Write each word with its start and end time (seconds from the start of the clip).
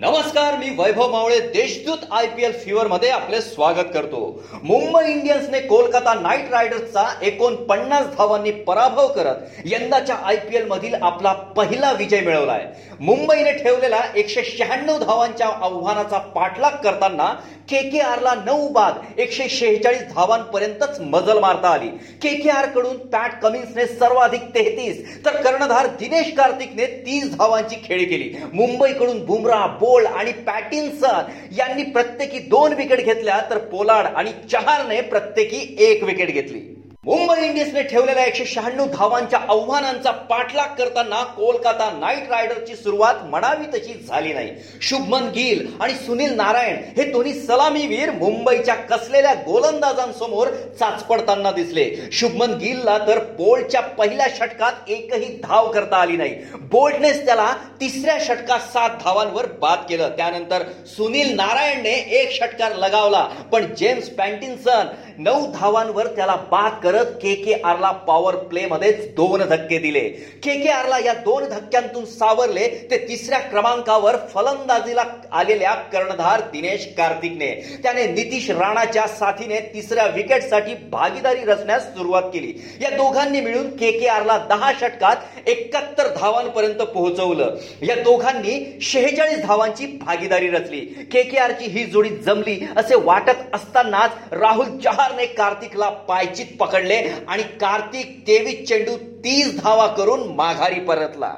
नमस्कार 0.00 0.56
मी 0.58 0.68
Vaibhav 0.78 1.10
Mavale 1.10 1.38
Deshdoot 1.40 1.98
I 2.12 2.26
P 2.26 2.44
L 2.44 2.52
fever 2.64 2.86
मध्ये 2.86 3.10
आपले 3.10 3.40
स्वागत 3.40 3.88
करतो. 3.94 4.18
मुंबई 4.62 5.10
इंडियन्सने 5.10 5.60
कोलकाता 5.60 6.14
नाईट 6.14 6.50
रायडर्सचा 6.52 7.04
एकोणपन्नास 7.22 8.06
धावांनी 8.16 8.50
पराभव 8.66 9.06
करत 9.12 9.62
यंदाच्या 9.64 10.16
आय 10.24 10.36
पी 10.36 10.56
एल 10.56 10.66
मधील 10.68 10.94
आपला 10.94 11.32
पहिला 11.56 11.92
विजय 11.92 12.20
मिळवलाय. 12.20 12.66
मुंबईने 13.00 13.52
ठेवलेला 13.52 14.00
एकशे 14.16 14.42
शहाण्णव 14.44 14.98
धावांच्या 14.98 15.46
आव्हानाचा 15.46 16.18
पाठलाग 16.34 16.76
करताना 16.84 17.32
के 17.70 17.80
के 17.90 17.98
आरला 18.00 18.34
नऊ 18.44 18.68
बाद 18.72 19.20
एकशे 19.20 19.48
शेहेचाळीस 19.48 20.02
धावांपर्यंतच 20.14 21.00
मजल 21.00 21.38
मारता 21.38 21.68
आली. 21.68 21.88
के 22.22 22.34
के 22.34 22.50
आरकडून 22.50 22.96
पॅट 23.06 23.40
कमिन्सने 23.42 23.86
सर्वाधिक 23.86 24.42
तेहतीस 24.54 25.24
तर 25.24 25.40
कर्णधार 25.42 25.86
दिनेश 26.00 26.32
कार्तिकने 26.36 26.86
तीस 27.06 27.36
धावांची 27.36 27.76
खेळी 27.84 28.04
केली. 28.04 28.32
मुंबईकडून 28.52 29.24
बुमराह 29.26 29.66
बोल्ड 29.86 30.06
आणि 30.08 30.32
पॅटिन्सन 30.46 31.32
यांनी 31.56 31.82
प्रत्येकी 31.90 32.38
दोन 32.48 32.72
विकेट 32.74 33.04
घेतल्या 33.04 33.40
तर 33.50 33.58
पोलाड 33.66 34.06
आणि 34.06 34.32
चहारने 34.52 35.00
प्रत्येकी 35.10 35.76
एक 35.84 36.02
विकेट 36.04 36.30
घेतली. 36.30 36.75
मुंबई 37.06 37.44
इंडियन्सने 37.46 37.82
ठेवलेल्या 37.82 38.24
एकशे 38.24 38.44
शहाण्णव 38.44 38.86
धावांच्या 38.94 39.38
आव्हानांचा 39.48 40.10
पाठलाग 40.30 40.68
करताना 40.78 41.22
कोलकाता 41.24 41.90
नाईट 41.98 42.30
रायडरची 42.30 42.76
सुरुवात 42.76 43.14
म्हणावी 43.24 43.66
तशी 43.74 43.92
झाली 44.08 44.32
नाही. 44.32 44.50
शुभमन 44.82 45.28
गिल 45.28 45.66
आणि 45.80 45.92
सुनील 45.94 46.34
नारायण 46.34 46.76
हे 46.96 47.04
दोन्ही 47.12 47.32
सलामीवीर 47.40 48.10
मुंबईच्या 48.10 48.74
कसलेल्या 48.74 49.34
गोलंदाजांसमोर 49.34 50.48
चाचपडताना 50.80 51.50
दिसले. 51.50 51.90
शुभमन 52.12 52.54
गिलला 52.54 52.98
तर 52.98 53.18
बोल्टच्या 53.38 53.80
पहिल्या 53.80 54.26
षटकात 54.36 54.90
एकही 54.90 55.32
धाव 55.44 55.70
करता 55.72 55.96
आली 55.96 56.16
नाही. 56.16 56.34
बोल्टनेच 56.60 57.24
त्याला 57.26 57.52
तिसऱ्या 57.80 58.18
षटकात 58.20 58.60
सात 58.72 58.90
धावांवर 59.04 59.46
बाद 59.60 59.78
केलं. 59.88 60.08
त्यानंतर 60.08 60.62
सुनील 60.86 61.34
नारायणने 61.36 61.94
एक 62.20 62.32
षटकार 62.32 62.74
लगावला. 62.74 63.22
पण 63.52 63.74
जेम्स 63.74 64.08
पॅन्टिन्सन 64.08 64.86
नऊ 65.18 65.46
धावांवर 65.52 66.06
त्याला 66.06 66.36
बाद 66.50 66.72
करत 66.82 66.94
के 67.02 67.34
के 67.34 67.52
आरला 67.64 67.90
पॉवर 67.90 68.36
प्ले 68.36 68.66
मध्येच 68.66 69.14
दोन 69.14 69.42
धक्के 69.42 69.78
दिले. 69.78 70.00
के 70.42 70.60
के 70.60 70.68
आरला 70.68 70.98
या 70.98 71.14
दोन 71.14 71.44
धक्क्यांतून 71.44 72.04
सावरले 72.04 72.68
ते 72.68 72.98
तिसऱ्या 72.98 73.38
क्रमांकावर 73.38 74.16
फलंदाजीला 74.16 75.04
आलेल्या 75.32 75.74
कर्णधार 75.74 76.40
दिनेश 76.40 76.86
कार्तिकने. 76.96 77.80
त्याने 77.82 78.06
नितीश 78.06 78.50
राणाच्या 78.50 79.06
साथीने 79.06 79.60
तिसऱ्या 79.60 80.06
विकेटसाठी 80.06 80.74
भागीदारी 80.74 81.44
रचण्यास 81.44 81.82
सुरुवात 81.82 82.22
केली. 82.22 82.78
या 82.80 82.90
दोघांनी 82.90 83.40
मिळून 83.40 83.76
के 83.76 83.92
के 83.92 84.06
आरला 84.06 84.38
दहा 84.38 84.72
षटकात 84.72 85.16
एकाहत्तर 85.46 86.06
धावांपर्यंत 86.06 86.82
पोहोचवलं. 86.82 87.56
या 87.82 87.94
दोघांनी 87.94 88.78
शेहेचाळीस 88.82 89.38
धावांची 89.38 89.86
भागीदारी 89.86 90.48
रचली. 90.48 90.80
के 90.80 91.22
के 91.22 91.38
आरची 91.38 91.64
ही 91.64 91.84
जोडी 91.84 92.08
जमली 92.08 92.66
असे 92.76 92.94
वाटत 92.94 93.54
असतानाच 93.54 94.10
राहुल 94.32 94.78
चहारने 94.78 95.26
कार्तिकला 95.26 95.88
पायचीत 95.88 96.46
पकडले. 96.60 96.85
आणि 97.28 97.42
कार्तिक 97.42 98.22
तेवीस 98.26 98.68
चेंडू 98.68 98.96
तीस 98.96 99.60
धावा 99.60 99.86
करून 99.86 100.20
माघारी 100.34 100.80
परतला. 100.80 101.34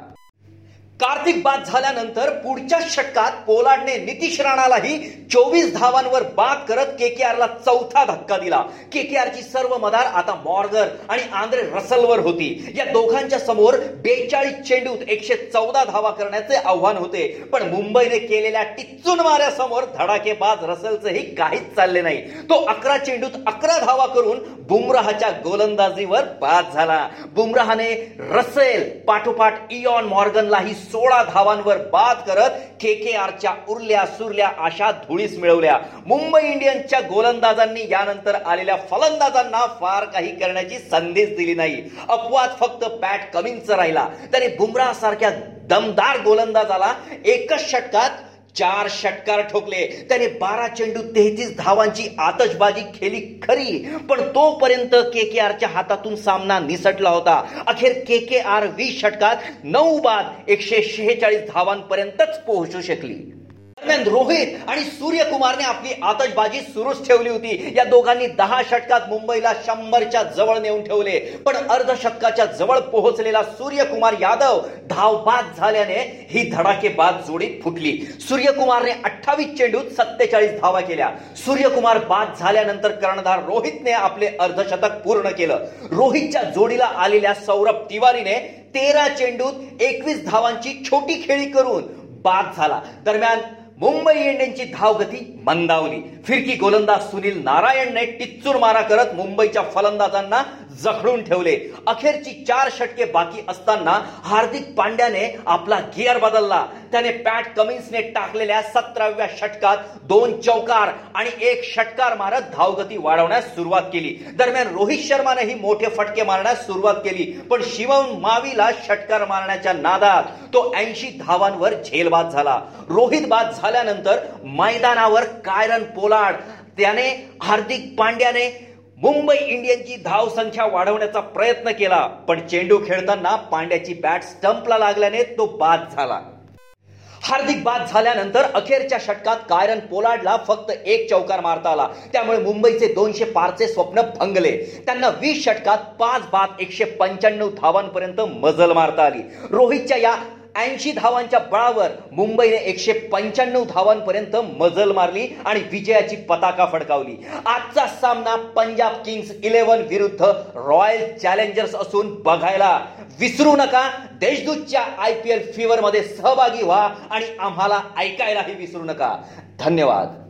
कार्तिक 1.01 1.43
बाद 1.43 1.65
झाल्यानंतर 1.65 2.31
पुढच्या 2.45 2.79
षटकात 2.91 3.33
पोलाडने 3.47 3.97
नितीश 3.97 4.41
राणालाही 4.41 4.99
चोवीस 5.33 5.73
धावांवर 5.75 6.23
बाद 6.37 6.65
करत 6.69 6.87
के 6.99 7.09
के 7.09 7.25
आरला 7.25 7.47
चौथा 7.47 8.05
धक्का 8.05 8.37
दिला. 8.39 8.59
के 8.93 9.03
के 9.03 9.17
आरची 9.17 9.43
सर्व 9.43 9.77
मदार 9.79 10.07
आता 10.15 10.35
मॉर्गर 10.45 10.89
आणि 11.09 11.23
आंद्रे 11.33 11.63
रसलवर 11.75 12.19
होती. 12.19 12.49
या 12.77 12.85
दोघांच्या 12.85 13.39
समोर 13.39 13.77
बेचाळीस 14.03 14.55
चेंडूत 14.69 15.09
एकशे 15.09 15.35
चौदा 15.53 15.85
धावा 15.85 16.11
करण्याचे 16.11 16.57
आव्हान 16.57 16.97
होते. 16.97 17.27
पण 17.53 17.69
मुंबईने 17.69 18.19
केलेल्या 18.19 18.63
टिच्चून 18.63 19.21
माऱ्यासमोर 19.21 19.85
धडाकेबाज 19.99 20.65
रसलचंही 20.65 21.23
काहीच 21.35 21.75
चालले 21.77 22.03
नाही. 22.03 22.21
तो 22.43 22.65
अकरा 22.65 22.99
चेंडूत 22.99 23.41
अकरा 23.47 23.79
धावा 23.79 24.07
करून 24.07 24.39
बुमराहच्या 24.69 25.31
गोलंदाजीवर 25.45 26.25
बाद 26.41 26.73
झाला. 26.75 27.09
बुमराहने 27.35 27.91
रसेल 28.31 28.89
पाठोपाठ 29.07 29.73
इयॉन 29.73 30.05
मॉर्गनलाही 30.05 30.75
सोळा 30.93 31.23
धावांवर 31.23 31.77
बाद 31.93 32.17
करत 32.27 32.51
के 32.81 32.95
के 32.95 33.13
आरच्या 33.13 33.53
उरल्या 33.69 34.05
सुरल्या 34.07 34.51
अशा 34.59 34.91
धुळीस 34.91 35.39
मिळवल्या. 35.39 35.79
मुंबई 36.07 36.41
इंडियन्सच्या 36.43 37.01
गोलंदाजांनी 37.01 37.81
यानंतर 37.91 38.35
आलेल्या 38.47 38.77
फलंदाजांना 38.91 39.67
फार 39.81 40.05
काही 40.05 40.35
करण्याची 40.37 40.79
संधीच 40.79 41.37
दिली 41.37 41.55
नाही. 41.55 41.83
अपवाद 42.09 42.51
फक्त 42.61 42.85
पॅट 43.03 43.31
कमिन्सचा 43.35 43.77
राहिला. 43.77 44.07
त्याने 44.31 44.49
बुमराह 44.49 44.93
सारख्या 44.93 45.31
दमदार 45.71 46.21
गोलंदाजाला 46.25 46.93
एकच 47.25 47.71
षटकात 47.71 48.11
चार 48.59 48.89
षटकार 48.91 49.41
ठोकले. 49.43 49.87
त्याने 50.09 50.27
बारा 50.41 50.67
चेंडू 50.69 51.03
तेहतीस 51.15 51.57
धावांची 51.59 52.09
आतषबाजी 52.19 52.83
खेळली 52.95 53.21
खरी. 53.43 53.79
पण 54.11 54.21
तोपर्यंत 54.35 54.95
के 54.95 55.25
के 55.25 55.41
आरच्या 55.41 55.69
हातातून 55.69 56.17
सामना 56.17 56.59
निसटला 56.59 57.11
होता. 57.11 57.41
अखेर 57.67 57.93
के 58.09 58.19
के 58.19 58.39
आर 58.39 58.67
वीस 58.67 59.01
षटकात 59.01 59.37
नऊ 59.65 59.99
बाद 59.99 60.27
एकशे 60.49 60.83
शेहेचाळीस 60.83 61.41
धावांपर्यंतच 61.55 62.45
पोहोचू 62.45 62.81
शकली. 62.81 63.38
दरम्यान 63.89 64.09
रोहित 64.09 64.69
आणि 64.69 64.83
सूर्यकुमारने 64.85 65.65
आपली 65.65 65.93
आतषबाजी 66.03 66.61
सुरूच 66.63 67.07
ठेवली 67.07 67.29
होती. 67.29 67.73
या 67.77 67.85
दोघांनी 67.85 68.27
दहा 68.39 68.61
षटकात 68.71 69.09
मुंबईला 69.09 69.53
शंभरच्या 69.67 70.23
जवळ 70.37 70.59
नेऊन 70.59 70.83
ठेवले. 70.85 71.19
पण 71.47 71.57
अर्धशतकाच्या 71.57 72.45
जवळ 72.59 72.79
पोहोचलेला 72.93 73.43
सूर्यकुमार 73.43 74.15
यादव 74.21 74.61
धावबाद 74.91 75.55
झाल्याने 75.57 75.99
ही 76.31 76.43
धडाकेबाद 76.51 77.23
जोडी 77.27 77.49
फुटली. 77.65 77.97
सूर्यकुमारने 78.21 78.91
अठ्ठावीस 79.05 79.57
चेंडूत 79.59 79.91
सत्तेचाळीस 79.97 80.61
धावा 80.61 80.81
केल्या. 80.81 81.11
सूर्यकुमार 81.45 81.99
बाद 82.05 82.35
झाल्यानंतर 82.41 82.93
कर्णधार 82.93 83.45
रोहितने 83.45 83.93
आपले 83.93 84.27
अर्धशतक 84.41 85.03
पूर्ण 85.05 85.31
केलं. 85.31 85.65
रोहितच्या 85.91 86.43
जोडीला 86.55 86.87
आलेल्या 86.97 87.35
सौरभ 87.47 87.85
तिवारीने 87.91 88.39
तेरा 88.75 89.09
चेंडूत 89.09 89.83
एकवीस 89.83 90.25
धावांची 90.27 90.83
छोटी 90.85 91.23
खेळी 91.27 91.51
करून 91.51 91.83
बाद 92.23 92.57
झाला. 92.57 92.81
दरम्यान 93.05 93.41
मुंबई 93.81 94.13
इंडियन्सची 94.13 94.65
धावगती 94.65 95.19
मंदावली. 95.47 95.99
फिरकी 96.27 96.55
गोलंदाज 96.57 97.03
सुनील 97.03 97.37
नारायणने 97.45 98.05
टिच्चूर 98.19 98.57
मारा 98.57 98.81
करत 98.83 99.15
मुंबईच्या 99.15 99.63
फलंदाजांना 99.75 100.43
जखडून 100.83 101.23
ठेवले. 101.25 101.55
अखेरची 101.87 102.33
चार 102.45 102.69
षटके 102.71 103.05
बाकी 103.05 103.45
असताना 103.49 103.99
हार्दिक 104.25 104.75
पांड्याने 104.75 105.37
आपला 105.47 105.79
गिअर 105.97 106.19
बदलला. 106.19 106.65
त्याने 106.93 107.11
पॅट 107.11 107.53
कमिन्सने 107.57 108.01
टाकलेल्या 108.11 108.61
सतराव्या 108.63 109.27
षटकात 109.39 109.77
दोन 110.03 110.41
चौकार 110.41 110.93
आणि 111.15 111.31
एक 111.41 111.65
षटकार 111.65 112.17
मारत 112.17 112.43
धावगती 112.57 112.97
वाढवण्यास 112.97 113.55
सुरुवात 113.55 113.83
केली. 113.83 114.15
दरम्यान 114.37 114.69
रोहित 114.69 114.99
शर्मानेही 114.99 115.55
मोठे 115.55 115.89
फटके 115.89 116.23
मारण्यास 116.23 116.67
सुरुवात 116.67 116.95
केली. 116.95 117.25
पण 117.51 117.63
शिवम 117.67 118.19
मावीला 118.21 118.71
षटकार 118.87 119.25
मारण्याच्या 119.25 119.73
नादात 119.73 120.25
तो 120.55 120.73
ऐंशी 120.77 121.09
धावांवर 121.19 121.75
झेलबाद 121.75 122.31
झाला. 122.31 122.61
रोहित 122.89 123.27
बाद 123.29 123.51
झाल्यानंतर 123.53 124.25
मैदानावर 124.45 125.25
कायरन 125.45 125.85
पोलार्ड 125.97 126.37
त्याने 126.79 127.09
हार्दिक 127.43 127.95
पांड्याने 127.99 128.49
मुंबई 128.99 129.37
इंडियनची 129.37 129.97
धाव 129.97 130.29
संख्या 130.29 130.65
वाढवण्याचा 130.67 131.21
प्रयत्न 131.21 131.71
केला. 131.71 132.07
पण 132.29 132.47
चेंडू 132.47 132.79
खेळताना 132.79 133.35
पांड्याची 133.53 133.95
बॅट 133.95 134.23
स्टंपला 134.23 134.79
लागल्याने 134.79 135.23
तो 135.23 135.47
बाद 135.47 135.85
झाला. 135.93 136.21
हार्दिक 137.23 137.63
बाद 137.65 137.87
झाल्यानंतर 137.93 138.47
अखेरच्या 138.55 138.99
षटकात 139.01 139.37
कायरन 139.49 139.79
पोलार्डला 139.81 140.37
फक्त 140.47 140.71
एक 140.71 141.09
चौकार 141.11 141.41
मारता 141.41 141.71
आला. 141.71 141.87
त्यामुळे 142.13 142.39
मुंबईचे 142.39 142.93
दोनशे 142.95 143.25
पारचे 143.25 143.69
स्वप्न 143.69 144.03
भंगले. 144.19 144.57
त्यांना 144.87 145.09
वीस 145.21 145.45
षटकात 145.45 145.79
पाच 145.99 146.23
बाद 146.33 146.61
एकशे 146.61 146.85
पंच्याण्णव 146.85 147.49
धावांपर्यंत 147.61 148.21
मजल 148.21 148.73
मारता 148.73 149.05
आली. 149.05 149.23
रोहितच्या 149.51 149.97
या 149.97 150.17
ऐंशी 150.57 150.93
धावांच्या 150.93 151.39
बळावर 151.39 151.91
मुंबईने 152.13 152.57
एकशे 152.57 152.93
पंच्याण्णव 153.13 153.65
धावांपर्यंत 153.65 154.37
मजल 154.59 154.93
मारली 154.93 155.27
आणि 155.47 155.61
विजयाची 155.73 156.17
पताका 156.29 156.67
फडकावली. 156.73 157.17
आजचा 157.47 157.87
सामना 158.01 158.35
पंजाब 158.57 158.93
किंग्स 159.05 159.31
इलेव्हन 159.43 159.83
विरुद्ध 159.89 160.25
रॉयल 160.55 161.17
चॅलेंजर्स 161.19 161.75
असून 161.75 162.15
बघायला 162.23 162.79
विसरू 163.21 163.55
नका. 163.57 163.89
देशदूतच्या 164.21 164.81
आय 164.99 165.15
पी 165.15 165.31
एल 165.31 165.53
फीवरमध्ये 165.53 166.03
सहभागी 166.03 166.63
व्हा 166.63 166.95
आणि 167.11 167.25
आम्हाला 167.41 167.81
ऐकायलाही 167.97 168.55
विसरू 168.55 168.83
नका. 168.85 169.17
धन्यवाद. 169.59 170.28